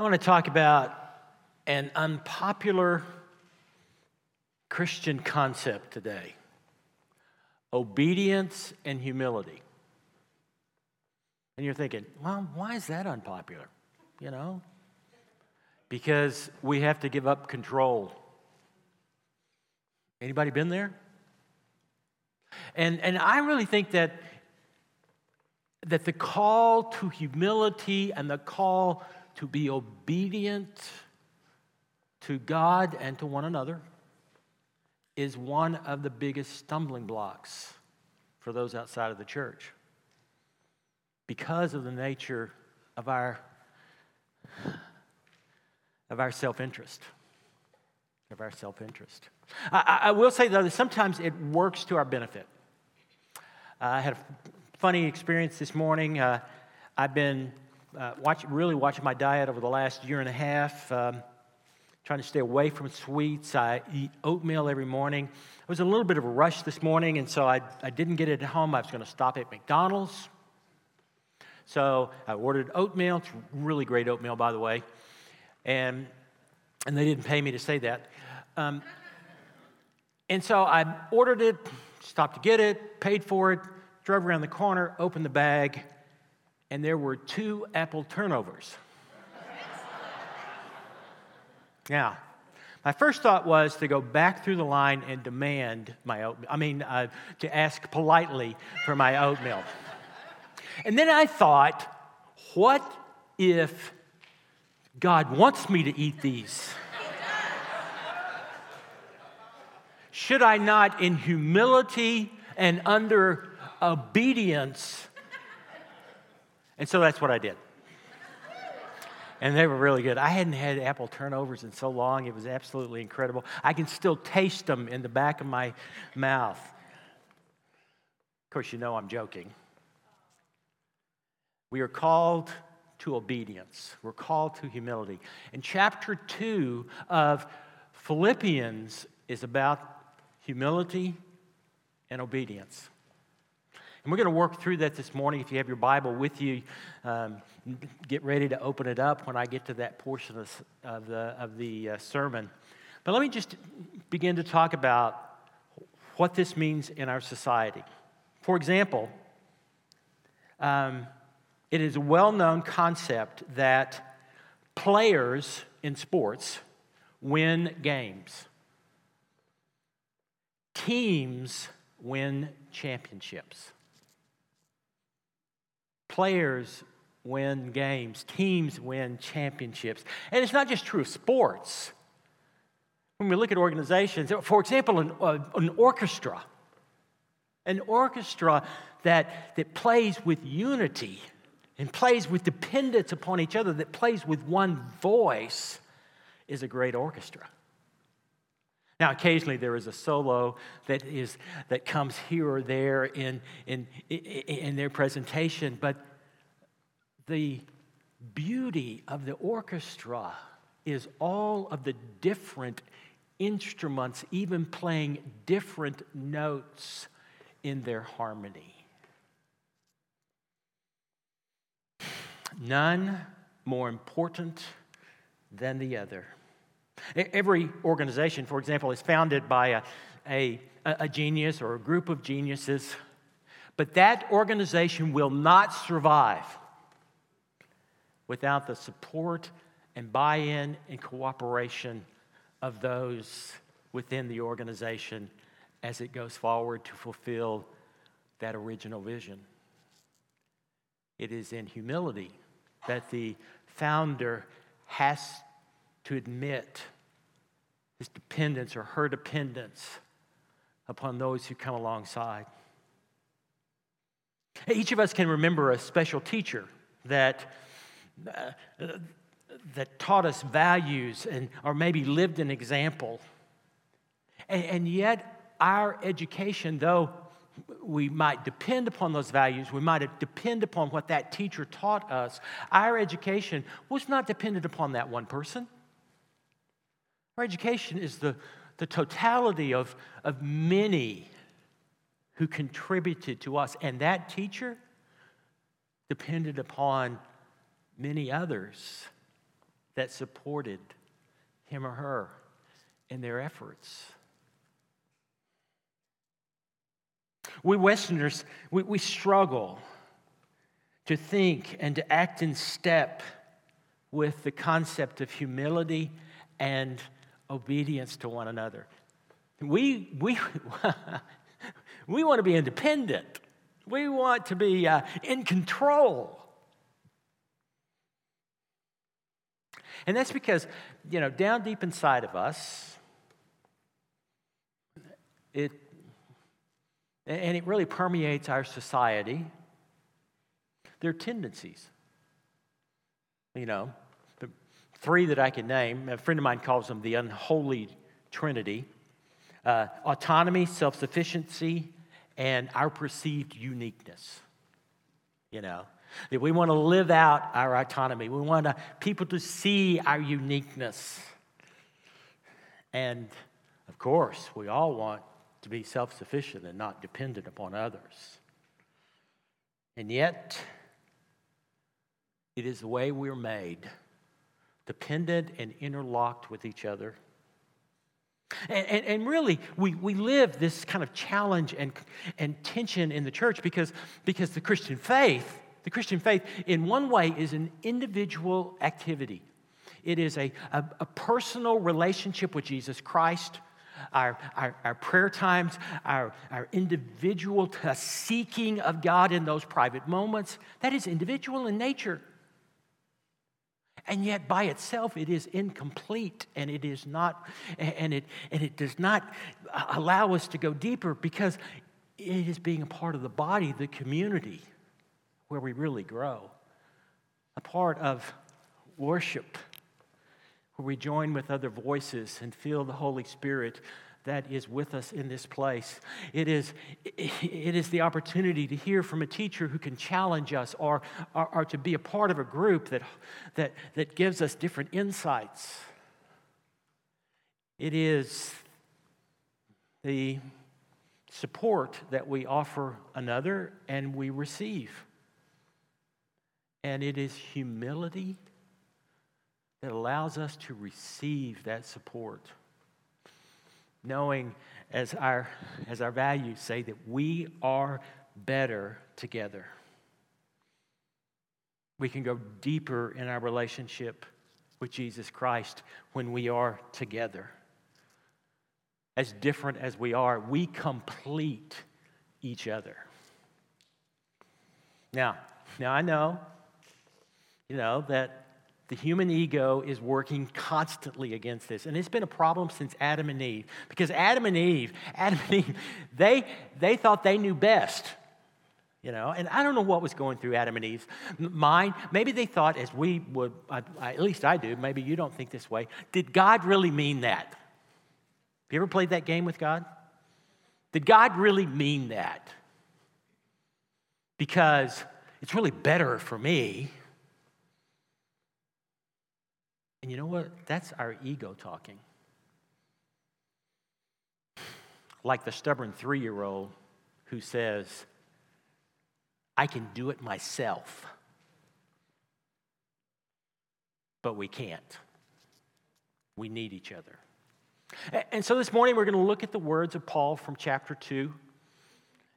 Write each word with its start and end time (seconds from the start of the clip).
I 0.00 0.02
want 0.02 0.14
to 0.14 0.18
talk 0.18 0.48
about 0.48 0.98
an 1.66 1.90
unpopular 1.94 3.02
Christian 4.70 5.18
concept 5.18 5.92
today 5.92 6.36
obedience 7.70 8.72
and 8.86 8.98
humility. 8.98 9.60
And 11.58 11.66
you're 11.66 11.74
thinking, 11.74 12.06
well, 12.24 12.48
why 12.54 12.76
is 12.76 12.86
that 12.86 13.06
unpopular? 13.06 13.68
You 14.22 14.30
know? 14.30 14.62
Because 15.90 16.50
we 16.62 16.80
have 16.80 17.00
to 17.00 17.10
give 17.10 17.26
up 17.26 17.48
control. 17.48 18.10
Anybody 20.22 20.50
been 20.50 20.70
there? 20.70 20.94
And, 22.74 23.02
and 23.02 23.18
I 23.18 23.40
really 23.40 23.66
think 23.66 23.90
that, 23.90 24.18
that 25.86 26.06
the 26.06 26.14
call 26.14 26.84
to 26.84 27.10
humility 27.10 28.14
and 28.14 28.30
the 28.30 28.38
call 28.38 29.04
to 29.36 29.46
be 29.46 29.70
obedient 29.70 30.68
to 32.22 32.38
God 32.38 32.96
and 33.00 33.18
to 33.18 33.26
one 33.26 33.44
another 33.44 33.80
is 35.16 35.36
one 35.36 35.76
of 35.76 36.02
the 36.02 36.10
biggest 36.10 36.56
stumbling 36.56 37.06
blocks 37.06 37.72
for 38.38 38.52
those 38.52 38.74
outside 38.74 39.10
of 39.10 39.18
the 39.18 39.24
church 39.24 39.72
because 41.26 41.74
of 41.74 41.84
the 41.84 41.92
nature 41.92 42.52
of 42.96 43.08
our 43.08 43.40
of 46.10 46.20
our 46.20 46.32
self-interest 46.32 47.00
of 48.30 48.40
our 48.40 48.50
self-interest. 48.52 49.28
I, 49.72 49.98
I, 50.02 50.10
will 50.12 50.30
say 50.30 50.46
though 50.46 50.62
that 50.62 50.70
sometimes 50.70 51.18
it 51.18 51.34
works 51.40 51.84
to 51.86 51.96
our 51.96 52.04
benefit. 52.04 52.46
I 53.80 54.00
had 54.00 54.12
a 54.12 54.16
funny 54.78 55.06
experience 55.06 55.58
this 55.58 55.74
morning. 55.74 56.20
Uh, 56.20 56.40
i've 56.96 57.14
been 57.14 57.52
uh, 57.98 58.12
watch, 58.20 58.44
really 58.44 58.74
watching 58.74 59.04
my 59.04 59.14
diet 59.14 59.48
over 59.48 59.60
the 59.60 59.68
last 59.68 60.04
year 60.04 60.20
and 60.20 60.28
a 60.28 60.32
half 60.32 60.90
um, 60.92 61.22
trying 62.04 62.20
to 62.20 62.26
stay 62.26 62.38
away 62.38 62.70
from 62.70 62.88
sweets. 62.88 63.54
I 63.54 63.82
eat 63.92 64.10
oatmeal 64.24 64.68
every 64.68 64.84
morning. 64.84 65.28
I 65.32 65.64
was 65.66 65.80
a 65.80 65.84
little 65.84 66.04
bit 66.04 66.16
of 66.16 66.24
a 66.24 66.28
rush 66.28 66.62
this 66.62 66.82
morning, 66.82 67.18
and 67.18 67.28
so 67.28 67.46
I, 67.46 67.60
I 67.82 67.90
didn't 67.90 68.16
get 68.16 68.28
it 68.28 68.42
at 68.42 68.48
home. 68.48 68.74
I 68.74 68.80
was 68.80 68.90
going 68.90 69.04
to 69.04 69.10
stop 69.10 69.38
at 69.38 69.50
McDonald's. 69.50 70.28
So 71.66 72.10
I 72.26 72.34
ordered 72.34 72.70
oatmeal. 72.74 73.18
It's 73.18 73.28
really 73.52 73.84
great 73.84 74.08
oatmeal, 74.08 74.34
by 74.34 74.52
the 74.52 74.58
way. 74.58 74.82
And, 75.64 76.06
and 76.86 76.96
they 76.96 77.04
didn't 77.04 77.24
pay 77.24 77.40
me 77.40 77.52
to 77.52 77.58
say 77.58 77.78
that. 77.78 78.06
Um, 78.56 78.82
and 80.28 80.42
so 80.42 80.62
I 80.62 80.84
ordered 81.10 81.42
it, 81.42 81.56
stopped 82.00 82.34
to 82.34 82.40
get 82.40 82.60
it, 82.60 83.00
paid 83.00 83.24
for 83.24 83.52
it, 83.52 83.60
drove 84.04 84.26
around 84.26 84.40
the 84.40 84.48
corner, 84.48 84.94
opened 84.98 85.24
the 85.24 85.28
bag, 85.30 85.82
and 86.70 86.84
there 86.84 86.96
were 86.96 87.16
two 87.16 87.66
apple 87.74 88.04
turnovers. 88.04 88.76
Now, 91.88 92.16
my 92.84 92.92
first 92.92 93.22
thought 93.22 93.46
was 93.46 93.76
to 93.76 93.88
go 93.88 94.00
back 94.00 94.44
through 94.44 94.56
the 94.56 94.64
line 94.64 95.02
and 95.06 95.22
demand 95.22 95.94
my 96.04 96.22
oatmeal. 96.22 96.48
I 96.50 96.56
mean, 96.56 96.82
uh, 96.82 97.08
to 97.40 97.54
ask 97.54 97.90
politely 97.90 98.56
for 98.86 98.94
my 98.96 99.18
oatmeal. 99.24 99.62
And 100.84 100.98
then 100.98 101.10
I 101.10 101.26
thought, 101.26 101.86
what 102.54 102.82
if 103.36 103.92
God 104.98 105.36
wants 105.36 105.68
me 105.68 105.82
to 105.82 105.98
eat 105.98 106.22
these? 106.22 106.72
Should 110.10 110.42
I 110.42 110.58
not, 110.58 111.02
in 111.02 111.16
humility 111.16 112.32
and 112.56 112.82
under 112.86 113.48
obedience? 113.82 115.08
And 116.80 116.88
so 116.88 116.98
that's 116.98 117.20
what 117.20 117.30
I 117.30 117.38
did 117.38 117.56
and 119.40 119.56
they 119.56 119.66
were 119.66 119.76
really 119.76 120.02
good. 120.02 120.18
I 120.18 120.28
hadn't 120.28 120.52
had 120.52 120.78
apple 120.78 121.08
turnovers 121.08 121.64
in 121.64 121.72
so 121.72 121.88
long, 121.88 122.26
it 122.26 122.34
was 122.34 122.46
absolutely 122.46 123.00
incredible. 123.00 123.44
I 123.64 123.72
can 123.72 123.86
still 123.86 124.16
taste 124.16 124.66
them 124.66 124.88
in 124.88 125.02
the 125.02 125.08
back 125.08 125.40
of 125.40 125.46
my 125.46 125.72
mouth. 126.14 126.58
Of 126.58 128.50
course, 128.50 128.72
you 128.72 128.78
know 128.78 128.96
I'm 128.96 129.08
joking. 129.08 129.50
We 131.70 131.80
are 131.80 131.88
called 131.88 132.50
to 133.00 133.16
obedience, 133.16 133.96
we're 134.02 134.12
called 134.12 134.56
to 134.56 134.68
humility. 134.68 135.20
And 135.54 135.62
chapter 135.62 136.16
two 136.16 136.86
of 137.08 137.46
Philippians 137.92 139.06
is 139.26 139.42
about 139.42 139.80
humility 140.40 141.14
and 142.10 142.20
obedience. 142.20 142.90
And 144.02 144.10
we're 144.10 144.16
going 144.16 144.26
to 144.26 144.38
work 144.38 144.60
through 144.62 144.78
that 144.78 144.94
this 144.94 145.14
morning. 145.14 145.40
If 145.40 145.52
you 145.52 145.58
have 145.58 145.66
your 145.66 145.76
Bible 145.76 146.14
with 146.14 146.40
you, 146.40 146.62
um, 147.04 147.42
get 148.08 148.24
ready 148.24 148.48
to 148.48 148.58
open 148.58 148.86
it 148.86 148.98
up 148.98 149.26
when 149.26 149.36
I 149.36 149.44
get 149.44 149.66
to 149.66 149.74
that 149.74 149.98
portion 149.98 150.38
of, 150.38 150.64
of 150.82 151.06
the, 151.06 151.36
of 151.38 151.58
the 151.58 151.90
uh, 151.90 151.98
sermon. 151.98 152.48
But 153.04 153.12
let 153.12 153.20
me 153.20 153.28
just 153.28 153.56
begin 154.08 154.36
to 154.36 154.42
talk 154.42 154.72
about 154.72 155.22
what 156.16 156.34
this 156.34 156.56
means 156.56 156.88
in 156.88 157.10
our 157.10 157.20
society. 157.20 157.82
For 158.40 158.56
example, 158.56 159.10
um, 160.60 161.06
it 161.70 161.82
is 161.82 161.96
a 161.96 162.00
well 162.00 162.32
known 162.32 162.62
concept 162.62 163.42
that 163.54 164.16
players 164.74 165.64
in 165.82 165.94
sports 165.94 166.58
win 167.20 167.74
games, 167.82 168.46
teams 170.72 171.68
win 172.00 172.48
championships. 172.72 173.72
Players 176.20 176.84
win 177.24 177.70
games, 177.70 178.24
teams 178.24 178.78
win 178.78 179.16
championships. 179.16 180.04
And 180.30 180.44
it's 180.44 180.52
not 180.52 180.68
just 180.68 180.84
true 180.84 181.00
of 181.00 181.08
sports. 181.08 181.92
When 183.16 183.30
we 183.30 183.36
look 183.36 183.50
at 183.52 183.56
organizations, 183.56 184.30
for 184.42 184.60
example, 184.60 184.98
an, 184.98 185.12
uh, 185.18 185.38
an 185.54 185.70
orchestra, 185.78 186.44
an 187.64 187.80
orchestra 187.86 188.68
that, 189.02 189.56
that 189.56 189.72
plays 189.72 190.22
with 190.22 190.44
unity 190.44 191.22
and 191.78 191.90
plays 191.90 192.28
with 192.28 192.44
dependence 192.44 193.12
upon 193.12 193.40
each 193.40 193.56
other, 193.56 193.72
that 193.72 193.90
plays 193.90 194.26
with 194.26 194.42
one 194.42 194.84
voice, 195.00 195.80
is 196.48 196.62
a 196.62 196.68
great 196.68 196.94
orchestra. 196.94 197.48
Now, 199.00 199.10
occasionally 199.12 199.56
there 199.56 199.74
is 199.74 199.86
a 199.86 199.92
solo 199.92 200.56
that, 200.86 201.02
is, 201.06 201.38
that 201.70 201.86
comes 201.86 202.18
here 202.28 202.46
or 202.46 202.60
there 202.60 203.06
in, 203.06 203.40
in, 203.66 203.86
in 204.10 204.76
their 204.76 204.90
presentation, 204.90 205.78
but 205.80 205.96
the 207.30 207.60
beauty 208.34 209.02
of 209.08 209.24
the 209.24 209.32
orchestra 209.34 210.32
is 210.84 211.08
all 211.18 211.68
of 211.70 211.84
the 211.84 211.94
different 212.20 212.82
instruments, 213.38 214.24
even 214.30 214.66
playing 214.66 215.18
different 215.46 216.02
notes 216.14 217.06
in 217.62 217.82
their 217.82 218.02
harmony. 218.02 218.74
None 222.60 223.18
more 223.64 223.88
important 223.88 224.62
than 225.52 225.78
the 225.78 225.96
other. 225.96 226.26
Every 227.14 227.70
organization, 227.84 228.44
for 228.44 228.58
example, 228.58 228.90
is 228.90 229.00
founded 229.00 229.48
by 229.48 229.68
a, 229.68 229.82
a, 230.28 230.60
a 230.84 231.08
genius 231.08 231.62
or 231.62 231.74
a 231.74 231.78
group 231.78 232.08
of 232.08 232.22
geniuses, 232.22 232.94
but 233.76 233.94
that 233.94 234.26
organization 234.30 235.12
will 235.12 235.30
not 235.30 235.72
survive 235.72 236.44
without 238.30 238.68
the 238.68 238.76
support 238.76 239.50
and 239.96 240.12
buy 240.12 240.36
in 240.36 240.76
and 240.88 241.02
cooperation 241.02 242.04
of 242.62 242.80
those 242.80 243.52
within 243.92 244.28
the 244.28 244.40
organization 244.40 245.28
as 245.82 246.00
it 246.00 246.12
goes 246.12 246.36
forward 246.36 246.84
to 246.84 246.92
fulfill 246.92 247.66
that 248.38 248.54
original 248.54 249.00
vision. 249.00 249.40
It 251.18 251.32
is 251.32 251.52
in 251.52 251.66
humility 251.66 252.30
that 252.86 253.10
the 253.10 253.34
founder 253.66 254.46
has 254.86 255.20
to 256.04 256.14
admit 256.14 256.82
his 257.98 258.06
dependence 258.06 258.76
or 258.76 258.84
her 258.84 259.08
dependence 259.08 259.98
upon 260.86 261.18
those 261.18 261.46
who 261.46 261.56
come 261.56 261.74
alongside. 261.74 262.46
Each 264.72 264.92
of 264.92 265.00
us 265.00 265.12
can 265.12 265.26
remember 265.26 265.72
a 265.72 265.78
special 265.80 266.20
teacher 266.20 266.66
that, 267.06 267.44
uh, 268.28 268.86
that 269.74 269.98
taught 269.98 270.24
us 270.26 270.42
values 270.42 271.26
and, 271.26 271.48
or 271.64 271.74
maybe 271.74 272.04
lived 272.04 272.38
an 272.38 272.50
example. 272.50 273.20
And, 274.48 274.64
and 274.64 274.88
yet, 274.88 275.54
our 275.60 275.98
education, 276.02 276.78
though 276.78 277.10
we 277.82 278.08
might 278.08 278.44
depend 278.44 278.88
upon 278.88 279.12
those 279.12 279.30
values, 279.30 279.72
we 279.72 279.80
might 279.80 280.18
depend 280.20 280.62
upon 280.62 280.88
what 280.90 281.08
that 281.08 281.32
teacher 281.32 281.64
taught 281.64 282.10
us, 282.10 282.40
our 282.72 282.98
education 282.98 283.64
was 283.88 284.08
not 284.08 284.26
dependent 284.26 284.64
upon 284.64 284.92
that 284.92 285.08
one 285.08 285.26
person. 285.26 285.66
Our 287.36 287.44
education 287.44 287.98
is 287.98 288.18
the, 288.18 288.36
the 288.78 288.86
totality 288.86 289.74
of, 289.74 289.94
of 290.24 290.42
many 290.42 291.28
who 292.34 292.46
contributed 292.46 293.40
to 293.42 293.56
us, 293.56 293.76
and 293.82 294.00
that 294.00 294.28
teacher 294.30 294.76
depended 296.08 296.58
upon 296.58 297.18
many 298.00 298.32
others 298.32 299.04
that 299.94 300.10
supported 300.10 300.80
him 301.66 301.86
or 301.86 301.90
her 301.90 302.30
in 303.10 303.20
their 303.20 303.40
efforts. 303.40 304.06
We 307.62 307.76
Westerners, 307.76 308.44
we, 308.70 308.82
we 308.82 308.98
struggle 308.98 309.78
to 311.06 311.16
think 311.16 311.76
and 311.80 311.94
to 311.96 312.12
act 312.12 312.42
in 312.42 312.54
step 312.54 313.22
with 314.12 314.42
the 314.44 314.50
concept 314.50 315.20
of 315.20 315.30
humility 315.30 316.10
and 316.58 317.00
obedience 317.50 318.16
to 318.18 318.28
one 318.28 318.48
another. 318.48 318.86
We, 319.60 320.16
we, 320.18 320.38
we 322.06 322.24
want 322.24 322.38
to 322.38 322.42
be 322.42 322.54
independent. 322.54 323.40
We 323.86 324.08
want 324.08 324.46
to 324.46 324.56
be 324.56 324.86
uh, 324.88 325.02
in 325.22 325.42
control. 325.42 326.39
And 330.06 330.16
that's 330.16 330.32
because, 330.32 330.66
you 331.10 331.20
know, 331.20 331.30
down 331.30 331.62
deep 331.62 331.82
inside 331.82 332.24
of 332.24 332.34
us, 332.34 332.96
it, 335.52 335.72
and 337.26 337.56
it 337.56 337.66
really 337.66 337.84
permeates 337.84 338.48
our 338.48 338.64
society, 338.64 339.44
there 341.00 341.10
are 341.10 341.14
tendencies. 341.14 341.88
You 343.54 343.66
know, 343.66 343.92
the 344.38 344.48
three 344.98 345.26
that 345.26 345.38
I 345.38 345.50
can 345.50 345.66
name, 345.66 346.08
a 346.08 346.16
friend 346.18 346.38
of 346.38 346.44
mine 346.44 346.60
calls 346.60 346.88
them 346.88 347.02
the 347.02 347.14
unholy 347.14 347.88
trinity 348.30 348.86
uh, 349.64 349.86
autonomy, 350.04 350.66
self 350.66 350.96
sufficiency, 350.96 351.88
and 352.36 352.68
our 352.74 352.90
perceived 352.90 353.54
uniqueness. 353.54 354.40
You 355.50 355.62
know, 355.62 355.82
that 356.30 356.40
we 356.40 356.52
want 356.52 356.68
to 356.68 356.74
live 356.74 357.10
out 357.10 357.50
our 357.54 357.76
autonomy. 357.76 358.28
We 358.28 358.40
want 358.40 358.64
to, 358.64 358.76
people 359.00 359.26
to 359.26 359.38
see 359.38 360.00
our 360.00 360.20
uniqueness. 360.20 361.20
And 362.92 363.28
of 363.88 363.98
course, 363.98 364.48
we 364.54 364.68
all 364.68 364.94
want 364.94 365.22
to 365.62 365.68
be 365.68 365.82
self 365.82 366.16
sufficient 366.16 366.64
and 366.64 366.78
not 366.78 367.02
dependent 367.02 367.46
upon 367.46 367.74
others. 367.74 368.38
And 369.96 370.10
yet, 370.10 370.58
it 372.56 372.66
is 372.66 372.80
the 372.80 372.88
way 372.88 373.12
we're 373.12 373.34
made, 373.34 373.88
dependent 374.86 375.50
and 375.58 375.74
interlocked 375.80 376.50
with 376.50 376.64
each 376.64 376.84
other. 376.84 377.14
And, 378.68 378.86
and, 378.86 379.06
and, 379.06 379.26
really, 379.26 379.60
we, 379.76 379.94
we 379.94 380.14
live 380.14 380.58
this 380.58 380.84
kind 380.84 381.04
of 381.04 381.12
challenge 381.12 381.74
and, 381.78 381.92
and 382.38 382.62
tension 382.64 383.12
in 383.12 383.22
the 383.22 383.30
church 383.30 383.62
because, 383.62 383.92
because 384.24 384.50
the 384.50 384.60
Christian 384.60 384.96
faith, 384.96 385.60
the 385.82 385.90
Christian 385.90 386.18
faith, 386.18 386.42
in 386.66 386.86
one 386.86 387.08
way, 387.08 387.34
is 387.36 387.52
an 387.52 387.70
individual 387.82 388.76
activity. 388.80 389.42
It 390.04 390.18
is 390.18 390.38
a, 390.38 390.52
a, 390.72 390.84
a 391.00 391.06
personal 391.06 391.78
relationship 391.78 392.54
with 392.54 392.64
Jesus 392.64 393.00
Christ. 393.00 393.60
Our, 394.14 394.38
our, 394.56 394.74
our 394.82 394.94
prayer 394.94 395.28
times, 395.28 395.78
our, 396.06 396.32
our 396.50 396.68
individual 396.72 397.70
seeking 397.94 398.80
of 398.80 399.02
God 399.02 399.30
in 399.30 399.44
those 399.44 399.62
private 399.62 400.08
moments, 400.08 400.58
that 400.80 400.94
is 400.94 401.06
individual 401.06 401.66
in 401.66 401.76
nature. 401.76 402.22
And 404.06 404.24
yet, 404.24 404.48
by 404.48 404.64
itself, 404.64 405.18
it 405.18 405.28
is 405.28 405.46
incomplete 405.46 406.46
and 406.56 406.70
it 406.70 406.84
is 406.84 407.06
not, 407.06 407.46
and 407.78 408.14
it, 408.14 408.24
and 408.50 408.62
it 408.62 408.76
does 408.76 408.98
not 408.98 409.30
allow 409.90 410.34
us 410.34 410.48
to 410.48 410.58
go 410.58 410.72
deeper 410.72 411.14
because 411.14 411.58
it 412.16 412.48
is 412.48 412.58
being 412.58 412.82
a 412.82 412.86
part 412.86 413.14
of 413.14 413.22
the 413.22 413.28
body, 413.28 413.74
the 413.76 413.86
community, 413.86 414.62
where 415.50 415.60
we 415.60 415.72
really 415.72 416.04
grow. 416.04 416.48
A 417.56 417.60
part 417.60 417.98
of 417.98 418.32
worship, 418.96 419.58
where 420.76 420.86
we 420.86 420.94
join 420.94 421.34
with 421.34 421.50
other 421.50 421.68
voices 421.68 422.38
and 422.40 422.54
feel 422.54 422.84
the 422.84 422.92
Holy 422.92 423.24
Spirit 423.24 423.80
that 424.22 424.44
is 424.48 424.68
with 424.68 424.94
us 424.94 425.10
in 425.10 425.28
this 425.28 425.46
place. 425.46 426.00
It 426.32 426.46
is, 426.46 426.72
it 427.04 427.74
is 427.74 427.88
the 427.88 428.02
opportunity 428.02 428.68
to 428.68 428.76
hear 428.76 429.02
from 429.02 429.22
a 429.22 429.26
teacher 429.26 429.66
who 429.66 429.78
can 429.80 429.96
challenge 429.96 430.52
us 430.54 430.76
or, 430.78 431.02
or, 431.34 431.48
or 431.52 431.64
to 431.64 431.78
be 431.78 431.94
a 431.94 431.98
part 431.98 432.30
of 432.30 432.38
a 432.38 432.44
group 432.44 432.90
that, 432.90 433.02
that, 433.56 433.72
that 433.94 434.14
gives 434.14 434.40
us 434.40 434.54
different 434.54 434.90
insights. 434.92 435.80
It 437.76 437.92
is 437.92 438.54
the 440.04 440.38
support 441.28 441.98
that 442.10 442.28
we 442.28 442.46
offer 442.46 442.98
another 443.16 443.72
and 443.88 444.14
we 444.14 444.30
receive. 444.30 444.92
And 446.82 447.02
it 447.02 447.18
is 447.18 447.34
humility 447.34 448.36
that 449.82 449.92
allows 449.92 450.38
us 450.38 450.56
to 450.56 450.74
receive 450.74 451.62
that 451.64 451.86
support 451.86 452.50
knowing 454.04 454.54
as 454.92 455.14
our, 455.14 455.48
as 455.88 456.00
our 456.00 456.10
values 456.10 456.60
say 456.60 456.82
that 456.82 456.96
we 457.08 457.48
are 457.62 458.00
better 458.36 458.98
together. 459.16 459.66
We 461.98 462.08
can 462.08 462.22
go 462.22 462.40
deeper 462.60 463.14
in 463.16 463.28
our 463.28 463.40
relationship 463.40 464.24
with 464.80 464.90
Jesus 464.90 465.30
Christ 465.30 465.82
when 466.14 466.32
we 466.32 466.48
are 466.48 466.80
together. 466.92 467.50
As 469.16 469.32
different 469.32 469.78
as 469.78 469.98
we 469.98 470.14
are, 470.14 470.40
we 470.40 470.66
complete 470.66 471.76
each 472.40 472.68
other. 472.68 472.96
Now, 475.12 475.36
now 475.78 475.92
I 475.92 476.00
know, 476.00 476.38
you 477.70 477.76
know, 477.76 478.04
that 478.08 478.46
the 478.88 478.96
human 478.96 479.30
ego 479.30 479.80
is 479.86 480.00
working 480.00 480.50
constantly 480.52 481.34
against 481.34 481.68
this. 481.68 481.86
And 481.86 481.96
it's 481.96 482.08
been 482.08 482.24
a 482.24 482.26
problem 482.26 482.68
since 482.68 482.96
Adam 483.00 483.30
and 483.30 483.40
Eve. 483.40 483.64
Because 483.88 484.10
Adam 484.10 484.44
and 484.44 484.56
Eve, 484.56 484.92
Adam 485.14 485.38
and 485.44 485.54
Eve, 485.54 485.76
they, 486.16 486.44
they 486.80 486.96
thought 486.96 487.22
they 487.22 487.38
knew 487.38 487.54
best. 487.54 488.04
You 489.04 489.12
know, 489.12 489.32
and 489.34 489.48
I 489.48 489.62
don't 489.62 489.76
know 489.76 489.80
what 489.82 490.02
was 490.02 490.12
going 490.12 490.38
through 490.38 490.56
Adam 490.56 490.74
and 490.74 490.84
Eve's 490.84 491.06
mind. 491.38 491.94
Maybe 492.10 492.32
they 492.32 492.44
thought, 492.44 492.76
as 492.76 492.92
we 492.92 493.20
would, 493.32 493.52
I, 493.70 493.82
I, 493.98 494.14
at 494.14 494.20
least 494.20 494.44
I 494.44 494.56
do, 494.56 494.76
maybe 494.76 495.00
you 495.00 495.14
don't 495.14 495.32
think 495.32 495.50
this 495.50 495.70
way. 495.70 495.86
Did 496.10 496.32
God 496.32 496.64
really 496.64 496.90
mean 496.90 497.20
that? 497.20 497.46
Have 497.46 498.72
you 498.72 498.80
ever 498.80 498.88
played 498.88 499.10
that 499.10 499.24
game 499.24 499.44
with 499.44 499.58
God? 499.58 499.84
Did 500.92 501.06
God 501.06 501.38
really 501.38 501.66
mean 501.66 502.08
that? 502.08 502.48
Because 504.38 505.02
it's 505.40 505.54
really 505.54 505.70
better 505.70 506.18
for 506.18 506.36
me 506.36 506.90
and 510.02 510.10
you 510.10 510.16
know 510.16 510.26
what? 510.26 510.48
That's 510.66 510.92
our 510.98 511.16
ego 511.22 511.54
talking. 511.58 511.98
Like 515.22 515.44
the 515.44 515.52
stubborn 515.52 515.92
three 515.92 516.20
year 516.20 516.42
old 516.42 516.70
who 517.26 517.40
says, 517.40 518.06
I 519.56 519.66
can 519.66 519.88
do 519.92 520.10
it 520.10 520.22
myself. 520.22 521.06
But 524.22 524.36
we 524.36 524.48
can't. 524.48 524.98
We 526.36 526.48
need 526.48 526.72
each 526.72 526.92
other. 526.92 527.18
And 528.32 528.44
so 528.44 528.56
this 528.56 528.72
morning 528.72 528.96
we're 528.96 529.04
going 529.04 529.16
to 529.16 529.20
look 529.20 529.42
at 529.42 529.52
the 529.52 529.58
words 529.58 529.94
of 529.94 530.06
Paul 530.06 530.36
from 530.36 530.56
chapter 530.56 530.94
2 530.94 531.32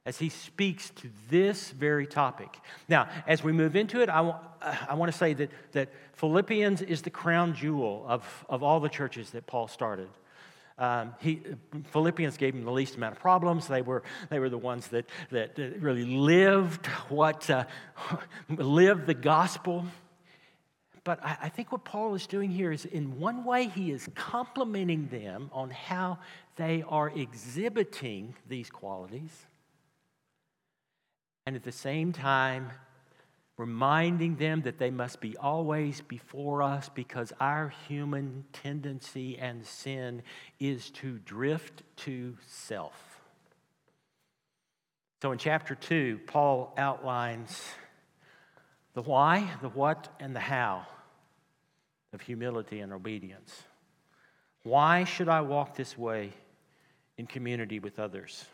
as 0.06 0.18
he 0.18 0.28
speaks 0.28 0.90
to 0.90 1.08
this 1.30 1.70
very 1.70 2.06
topic. 2.06 2.54
Now, 2.88 3.08
as 3.26 3.42
we 3.42 3.52
move 3.52 3.74
into 3.74 4.02
it, 4.02 4.10
I, 4.10 4.16
w- 4.16 4.36
I 4.60 4.94
want 4.94 5.10
to 5.10 5.16
say 5.16 5.32
that, 5.34 5.50
that 5.72 5.88
Philippians 6.12 6.82
is 6.82 7.02
the 7.02 7.10
crown 7.10 7.54
jewel 7.54 8.04
of, 8.06 8.44
of 8.48 8.62
all 8.62 8.80
the 8.80 8.90
churches 8.90 9.30
that 9.30 9.46
Paul 9.46 9.66
started. 9.66 10.08
Um, 10.76 11.14
he, 11.20 11.40
Philippians 11.92 12.36
gave 12.36 12.54
him 12.54 12.64
the 12.64 12.72
least 12.72 12.96
amount 12.96 13.16
of 13.16 13.20
problems. 13.22 13.66
They 13.66 13.80
were, 13.80 14.02
they 14.28 14.40
were 14.40 14.50
the 14.50 14.58
ones 14.58 14.88
that, 14.88 15.08
that, 15.30 15.54
that 15.54 15.80
really 15.80 16.04
lived 16.04 16.86
what 17.08 17.48
uh, 17.48 17.64
lived 18.50 19.06
the 19.06 19.14
gospel. 19.14 19.86
But 21.04 21.24
I, 21.24 21.36
I 21.42 21.48
think 21.48 21.72
what 21.72 21.84
Paul 21.84 22.14
is 22.14 22.26
doing 22.26 22.50
here 22.50 22.72
is, 22.72 22.84
in 22.84 23.18
one 23.18 23.44
way, 23.44 23.68
he 23.68 23.90
is 23.90 24.10
complimenting 24.14 25.06
them 25.08 25.48
on 25.52 25.70
how 25.70 26.18
they 26.56 26.84
are 26.88 27.10
exhibiting 27.10 28.34
these 28.48 28.68
qualities 28.68 29.46
and 31.46 31.56
at 31.56 31.62
the 31.62 31.72
same 31.72 32.12
time, 32.12 32.70
reminding 33.56 34.36
them 34.36 34.62
that 34.62 34.78
they 34.78 34.90
must 34.90 35.20
be 35.20 35.36
always 35.36 36.00
before 36.00 36.62
us 36.62 36.90
because 36.94 37.32
our 37.40 37.72
human 37.86 38.44
tendency 38.52 39.38
and 39.38 39.64
sin 39.64 40.22
is 40.58 40.90
to 40.90 41.18
drift 41.20 41.82
to 41.96 42.36
self. 42.46 43.20
So 45.22 45.32
in 45.32 45.38
chapter 45.38 45.74
2, 45.74 46.20
Paul 46.26 46.74
outlines 46.76 47.62
the 48.94 49.02
why, 49.02 49.50
the 49.62 49.68
what, 49.68 50.08
and 50.20 50.34
the 50.34 50.40
how 50.40 50.86
of 52.12 52.20
humility 52.20 52.80
and 52.80 52.92
obedience. 52.92 53.62
Why 54.62 55.04
should 55.04 55.28
I 55.28 55.42
walk 55.42 55.76
this 55.76 55.96
way 55.96 56.32
in 57.18 57.26
community 57.26 57.78
with 57.80 57.98
others? 57.98 58.44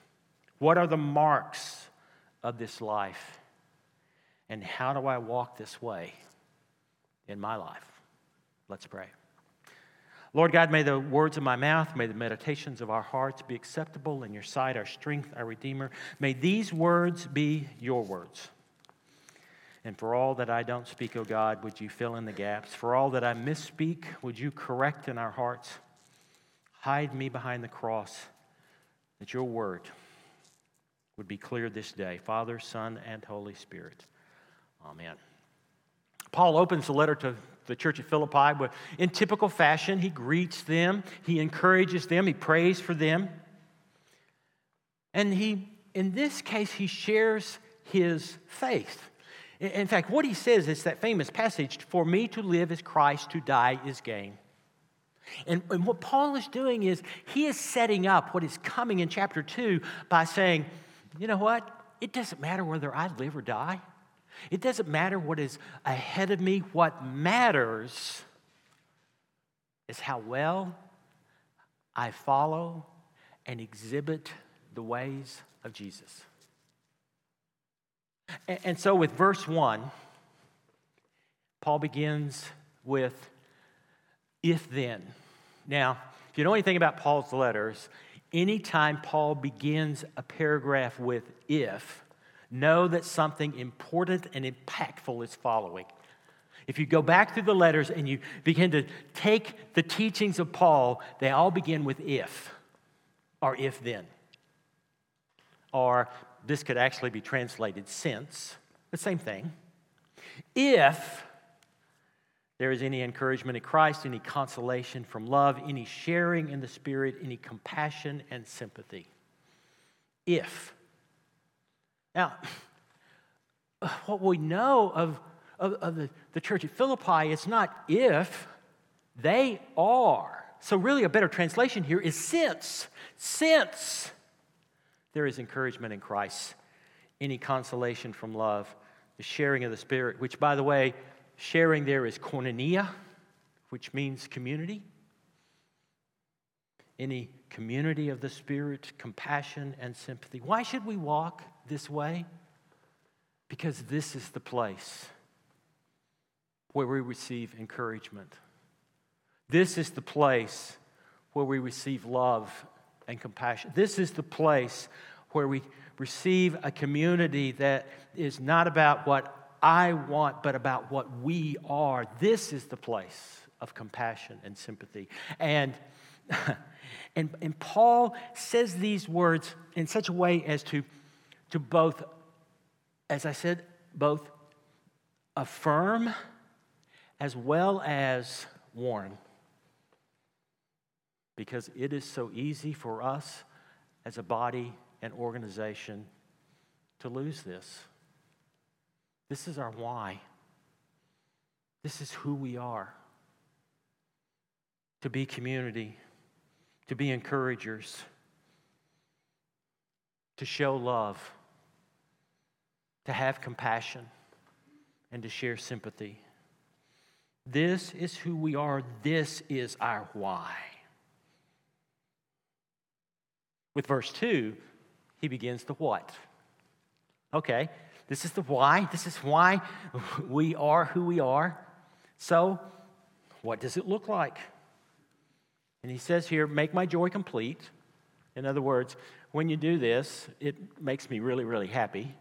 What 0.59 0.77
are 0.77 0.87
the 0.87 0.97
marks 0.97 1.90
of 2.43 2.59
this 2.59 2.81
life? 2.81 3.39
And 4.49 4.65
how 4.65 4.93
do 4.93 5.07
I 5.07 5.19
walk 5.19 5.57
this 5.57 5.81
way 5.81 6.13
in 7.29 7.41
my 7.41 7.57
life? 7.57 7.85
Let's 8.69 8.87
pray. 8.87 9.07
Lord 10.33 10.53
God, 10.53 10.71
may 10.71 10.85
the 10.85 10.99
words 10.99 11.37
of 11.37 11.43
my 11.43 11.57
mouth, 11.57 11.97
may 11.97 12.07
the 12.07 12.15
meditations 12.15 12.81
of 12.81 12.89
our 12.89 13.03
hearts 13.03 13.43
be 13.43 13.57
acceptable 13.57 14.23
in 14.23 14.33
your 14.33 14.45
sight, 14.45 14.77
our 14.77 14.87
strength, 14.87 15.29
our 15.37 15.45
Redeemer. 15.45 15.91
May 16.21 16.35
these 16.35 16.73
words 16.73 17.27
be 17.27 17.69
your 17.81 18.05
words. 18.05 18.49
And 19.85 19.99
for 19.99 20.15
all 20.15 20.37
that 20.37 20.49
I 20.49 20.63
don't 20.63 20.87
speak, 20.87 21.17
O 21.17 21.21
oh 21.21 21.25
God, 21.25 21.65
would 21.65 21.81
you 21.81 21.89
fill 21.89 22.15
in 22.15 22.27
the 22.27 22.33
gaps? 22.33 22.73
For 22.73 22.95
all 22.95 23.11
that 23.11 23.25
I 23.25 23.35
misspeak, 23.35 24.05
would 24.23 24.39
you 24.39 24.51
correct 24.51 25.09
in 25.09 25.19
our 25.19 25.31
hearts? 25.31 25.71
Hide 26.81 27.15
me 27.15 27.29
behind 27.29 27.65
the 27.65 27.69
cross, 27.69 28.17
that 29.19 29.33
your 29.33 29.45
word 29.45 29.83
would 31.21 31.29
be 31.29 31.37
clear 31.37 31.69
this 31.69 31.93
day. 31.93 32.19
Father, 32.25 32.59
Son, 32.59 32.99
and 33.07 33.23
Holy 33.23 33.53
Spirit. 33.53 34.07
Amen. 34.87 35.17
Paul 36.33 36.57
opens 36.57 36.87
the 36.87 36.95
letter 36.95 37.15
to 37.17 37.35
the 37.67 37.77
church 37.77 38.01
at 38.01 38.07
Philippi, 38.07 38.55
but 38.59 38.73
in 38.97 39.11
typical 39.11 39.51
fashion, 39.51 39.99
he 39.99 40.09
greets 40.09 40.63
them, 40.63 41.05
he 41.27 41.39
encourages 41.39 42.07
them, 42.07 42.27
he 42.27 42.33
prays 42.33 42.81
for 42.81 42.95
them. 42.95 43.29
And 45.13 45.35
he, 45.35 45.69
in 45.93 46.13
this 46.13 46.41
case, 46.41 46.73
he 46.73 46.87
shares 46.87 47.59
his 47.85 48.39
faith. 48.47 49.03
In 49.61 49.89
fact, 49.89 50.09
what 50.09 50.25
he 50.25 50.33
says 50.33 50.69
is 50.69 50.85
that 50.85 51.03
famous 51.03 51.29
passage 51.29 51.81
For 51.91 52.03
me 52.03 52.29
to 52.29 52.41
live 52.41 52.73
is 52.73 52.81
Christ, 52.81 53.29
to 53.33 53.41
die 53.41 53.79
is 53.85 54.01
gain. 54.01 54.39
And, 55.47 55.61
and 55.69 55.85
what 55.85 56.01
Paul 56.01 56.35
is 56.37 56.49
doing 56.49 56.83
is 56.83 57.03
he 57.27 57.45
is 57.45 57.61
setting 57.61 58.07
up 58.07 58.33
what 58.33 58.43
is 58.43 58.57
coming 58.63 59.01
in 59.01 59.11
chapter 59.11 59.43
2 59.43 59.83
by 60.09 60.25
saying, 60.25 60.65
you 61.19 61.27
know 61.27 61.37
what? 61.37 61.69
It 62.01 62.13
doesn't 62.13 62.41
matter 62.41 62.65
whether 62.65 62.95
I 62.95 63.09
live 63.19 63.37
or 63.37 63.43
die. 63.43 63.81
It 64.51 64.61
doesn't 64.61 64.89
matter 64.89 65.19
what 65.19 65.39
is 65.39 65.59
ahead 65.85 66.31
of 66.31 66.41
me. 66.41 66.61
What 66.73 67.05
matters 67.05 68.23
is 69.89 70.01
how 70.01 70.19
well 70.19 70.75
I 71.95 72.13
follow 72.13 72.87
and 73.45 73.61
exhibit 73.61 74.31
the 74.75 74.83
ways 74.83 75.43
of 75.65 75.73
Jesus. 75.73 76.23
And, 78.47 78.79
so, 78.79 78.95
with 78.95 79.11
verse 79.11 79.49
1, 79.49 79.83
Paul 81.61 81.81
begins 81.81 82.45
with 82.85 83.29
if 84.43 84.71
then. 84.71 85.03
Now, 85.67 85.99
if 86.31 86.39
you 86.39 86.45
know 86.45 86.55
anything 86.55 86.77
about 86.77 86.99
Paul's 86.99 87.33
letters, 87.33 87.89
anytime 88.33 89.01
Paul 89.03 89.35
begins 89.35 90.05
a 90.17 90.23
paragraph 90.23 90.99
with 90.99 91.25
if, 91.49 92.05
know 92.51 92.89
that 92.89 93.05
something 93.05 93.59
important 93.59 94.27
and 94.35 94.45
impactful 94.45 95.23
is 95.25 95.35
following. 95.35 95.87
If 96.67 96.79
you 96.79 96.87
go 96.87 97.03
back 97.03 97.35
through 97.35 97.45
the 97.45 97.55
letters 97.55 97.91
and 97.91 98.09
you 98.09 98.21
begin 98.45 98.71
to 98.73 98.85
take 99.15 99.75
the 99.75 99.83
teachings 99.83 100.39
of 100.39 100.53
Paul, 100.53 101.03
they 101.19 101.31
all 101.31 101.51
begin 101.51 101.85
with 101.85 102.01
if 102.01 102.53
or 103.41 103.57
if 103.57 103.83
then. 103.83 104.07
Or 105.73 106.09
this 106.47 106.63
could 106.63 106.77
actually 106.77 107.11
be 107.11 107.21
translated 107.21 107.89
since, 107.89 108.57
the 108.91 108.97
same 108.97 109.19
thing. 109.19 109.53
If 110.55 111.25
there 112.61 112.73
is 112.73 112.83
any 112.83 113.01
encouragement 113.01 113.57
in 113.57 113.63
Christ, 113.63 114.05
any 114.05 114.19
consolation 114.19 115.03
from 115.03 115.27
love, 115.27 115.59
any 115.67 115.87
sharing 115.87 116.51
in 116.51 116.61
the 116.61 116.69
Spirit, 116.69 117.15
any 117.25 117.39
compassion 117.39 118.23
and 118.31 118.47
sympathy. 118.47 119.07
If 120.27 120.75
now, 122.15 122.35
what 124.05 124.21
we 124.21 124.37
know 124.37 124.93
of, 124.95 125.19
of, 125.59 125.73
of 125.73 125.97
the, 125.97 126.11
the 126.35 126.41
church 126.43 126.63
at 126.63 126.71
Philippi, 126.71 127.33
it's 127.33 127.47
not 127.47 127.75
if, 127.89 128.47
they 129.17 129.63
are. 129.75 130.45
So, 130.61 130.77
really, 130.77 131.05
a 131.05 131.09
better 131.09 131.29
translation 131.29 131.83
here 131.83 131.99
is 131.99 132.15
since. 132.15 132.89
Since 133.17 134.11
there 135.15 135.25
is 135.25 135.39
encouragement 135.39 135.95
in 135.95 136.01
Christ, 136.01 136.55
any 137.23 137.39
consolation 137.39 138.13
from 138.13 138.35
love, 138.35 138.69
the 139.17 139.23
sharing 139.23 139.65
of 139.65 139.71
the 139.71 139.79
Spirit, 139.79 140.21
which, 140.21 140.39
by 140.39 140.57
the 140.57 140.63
way, 140.63 140.93
sharing 141.41 141.87
there 141.87 142.05
is 142.05 142.19
koinonia, 142.19 142.87
which 143.71 143.95
means 143.95 144.29
community. 144.29 144.83
Any 146.99 147.31
community 147.49 148.11
of 148.11 148.21
the 148.21 148.29
Spirit, 148.29 148.93
compassion 148.99 149.75
and 149.81 149.97
sympathy. 149.97 150.39
Why 150.45 150.63
should 150.63 150.85
we 150.85 150.97
walk 150.99 151.43
this 151.67 151.89
way? 151.89 152.27
Because 153.49 153.83
this 153.85 154.15
is 154.15 154.29
the 154.29 154.41
place 154.41 155.07
where 156.75 156.87
we 156.87 157.01
receive 157.01 157.55
encouragement. 157.59 158.35
This 159.49 159.79
is 159.79 159.91
the 159.91 160.03
place 160.03 160.77
where 161.33 161.47
we 161.47 161.59
receive 161.59 162.05
love 162.05 162.53
and 163.09 163.19
compassion. 163.19 163.73
This 163.75 163.99
is 163.99 164.11
the 164.11 164.23
place 164.23 164.89
where 165.31 165.49
we 165.49 165.63
receive 165.99 166.59
a 166.63 166.71
community 166.71 167.53
that 167.53 167.87
is 168.15 168.41
not 168.41 168.67
about 168.67 169.07
what 169.07 169.40
I 169.63 169.93
want, 169.93 170.43
but 170.43 170.55
about 170.55 170.91
what 170.91 171.21
we 171.21 171.57
are. 171.69 172.07
This 172.19 172.53
is 172.53 172.65
the 172.67 172.77
place 172.77 173.41
of 173.61 173.75
compassion 173.75 174.39
and 174.45 174.57
sympathy. 174.57 175.09
And, 175.39 175.75
and, 177.17 177.31
and 177.43 177.59
Paul 177.59 178.15
says 178.35 178.77
these 178.77 179.09
words 179.09 179.55
in 179.77 179.87
such 179.87 180.09
a 180.09 180.13
way 180.13 180.45
as 180.45 180.63
to 180.65 180.83
to 181.51 181.59
both, 181.59 182.03
as 183.09 183.27
I 183.27 183.33
said, 183.33 183.63
both 183.95 184.31
affirm 185.37 186.15
as 187.19 187.37
well 187.37 187.83
as 187.85 188.47
warn. 188.75 189.19
Because 191.37 191.71
it 191.77 191.93
is 191.93 192.05
so 192.05 192.31
easy 192.35 192.73
for 192.73 193.03
us 193.03 193.45
as 194.05 194.19
a 194.19 194.23
body 194.23 194.73
and 195.03 195.13
organization 195.15 196.07
to 197.01 197.09
lose 197.09 197.43
this. 197.43 197.81
This 199.31 199.49
is 199.49 199.57
our 199.57 199.71
why. 199.71 200.21
This 201.83 202.03
is 202.03 202.13
who 202.13 202.35
we 202.35 202.59
are. 202.59 202.93
To 205.01 205.09
be 205.09 205.25
community, 205.25 205.97
to 206.89 206.95
be 206.95 207.11
encouragers, 207.11 208.03
to 210.37 210.45
show 210.45 210.77
love 210.77 211.19
to 213.11 213.13
have 213.13 213.41
compassion, 213.41 214.07
and 215.13 215.23
to 215.25 215.29
share 215.29 215.57
sympathy. 215.57 216.21
This 217.45 217.93
is 217.95 218.17
who 218.17 218.37
we 218.37 218.55
are. 218.55 218.85
This 219.03 219.43
is 219.49 219.77
our 219.81 220.09
why. 220.13 220.55
With 223.75 223.89
verse 223.89 224.13
2, 224.13 224.55
he 225.17 225.27
begins 225.27 225.65
the 225.65 225.73
what. 225.75 226.13
Okay, 227.35 227.69
this 228.11 228.25
is 228.25 228.33
the 228.33 228.43
why. 228.43 228.89
This 228.91 229.07
is 229.07 229.17
why 229.19 229.63
we 230.29 230.57
are 230.57 230.85
who 230.85 231.05
we 231.05 231.21
are. 231.21 231.57
So, 232.19 232.59
what 233.43 233.61
does 233.61 233.77
it 233.77 233.87
look 233.87 234.09
like? 234.09 234.37
And 235.85 235.93
he 235.93 235.97
says 235.97 236.27
here, 236.27 236.49
make 236.49 236.75
my 236.75 236.87
joy 236.87 237.09
complete. 237.09 237.71
In 238.35 238.47
other 238.47 238.61
words, 238.61 238.97
when 239.31 239.49
you 239.49 239.57
do 239.57 239.79
this, 239.79 240.27
it 240.41 240.57
makes 240.83 241.09
me 241.09 241.21
really, 241.21 241.45
really 241.45 241.69
happy. 241.69 242.13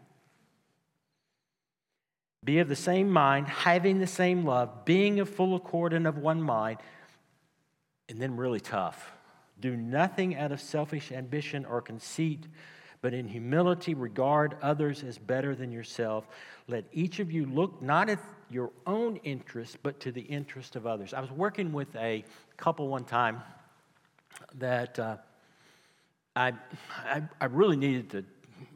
Be 2.44 2.60
of 2.60 2.68
the 2.68 2.76
same 2.76 3.10
mind, 3.10 3.48
having 3.48 3.98
the 3.98 4.06
same 4.06 4.46
love, 4.46 4.84
being 4.84 5.18
of 5.18 5.28
full 5.28 5.56
accord 5.56 5.92
and 5.92 6.06
of 6.06 6.16
one 6.16 6.40
mind. 6.40 6.78
And 8.08 8.22
then, 8.22 8.36
really 8.36 8.60
tough. 8.60 9.12
Do 9.60 9.76
nothing 9.76 10.36
out 10.36 10.52
of 10.52 10.60
selfish 10.60 11.10
ambition 11.10 11.64
or 11.64 11.82
conceit, 11.82 12.46
but 13.02 13.14
in 13.14 13.26
humility 13.26 13.94
regard 13.94 14.56
others 14.62 15.02
as 15.02 15.18
better 15.18 15.54
than 15.54 15.72
yourself. 15.72 16.28
Let 16.68 16.84
each 16.92 17.18
of 17.18 17.32
you 17.32 17.46
look 17.46 17.80
not 17.80 18.10
at 18.10 18.18
your 18.50 18.70
own 18.86 19.16
interest, 19.18 19.78
but 19.82 20.00
to 20.00 20.12
the 20.12 20.22
interest 20.22 20.76
of 20.76 20.86
others. 20.86 21.14
I 21.14 21.20
was 21.20 21.30
working 21.30 21.72
with 21.72 21.94
a 21.96 22.24
couple 22.56 22.88
one 22.88 23.04
time 23.04 23.42
that 24.58 24.98
uh, 24.98 25.16
I, 26.36 26.52
I, 27.04 27.22
I, 27.40 27.44
really 27.46 27.76
needed 27.76 28.10
to, 28.10 28.24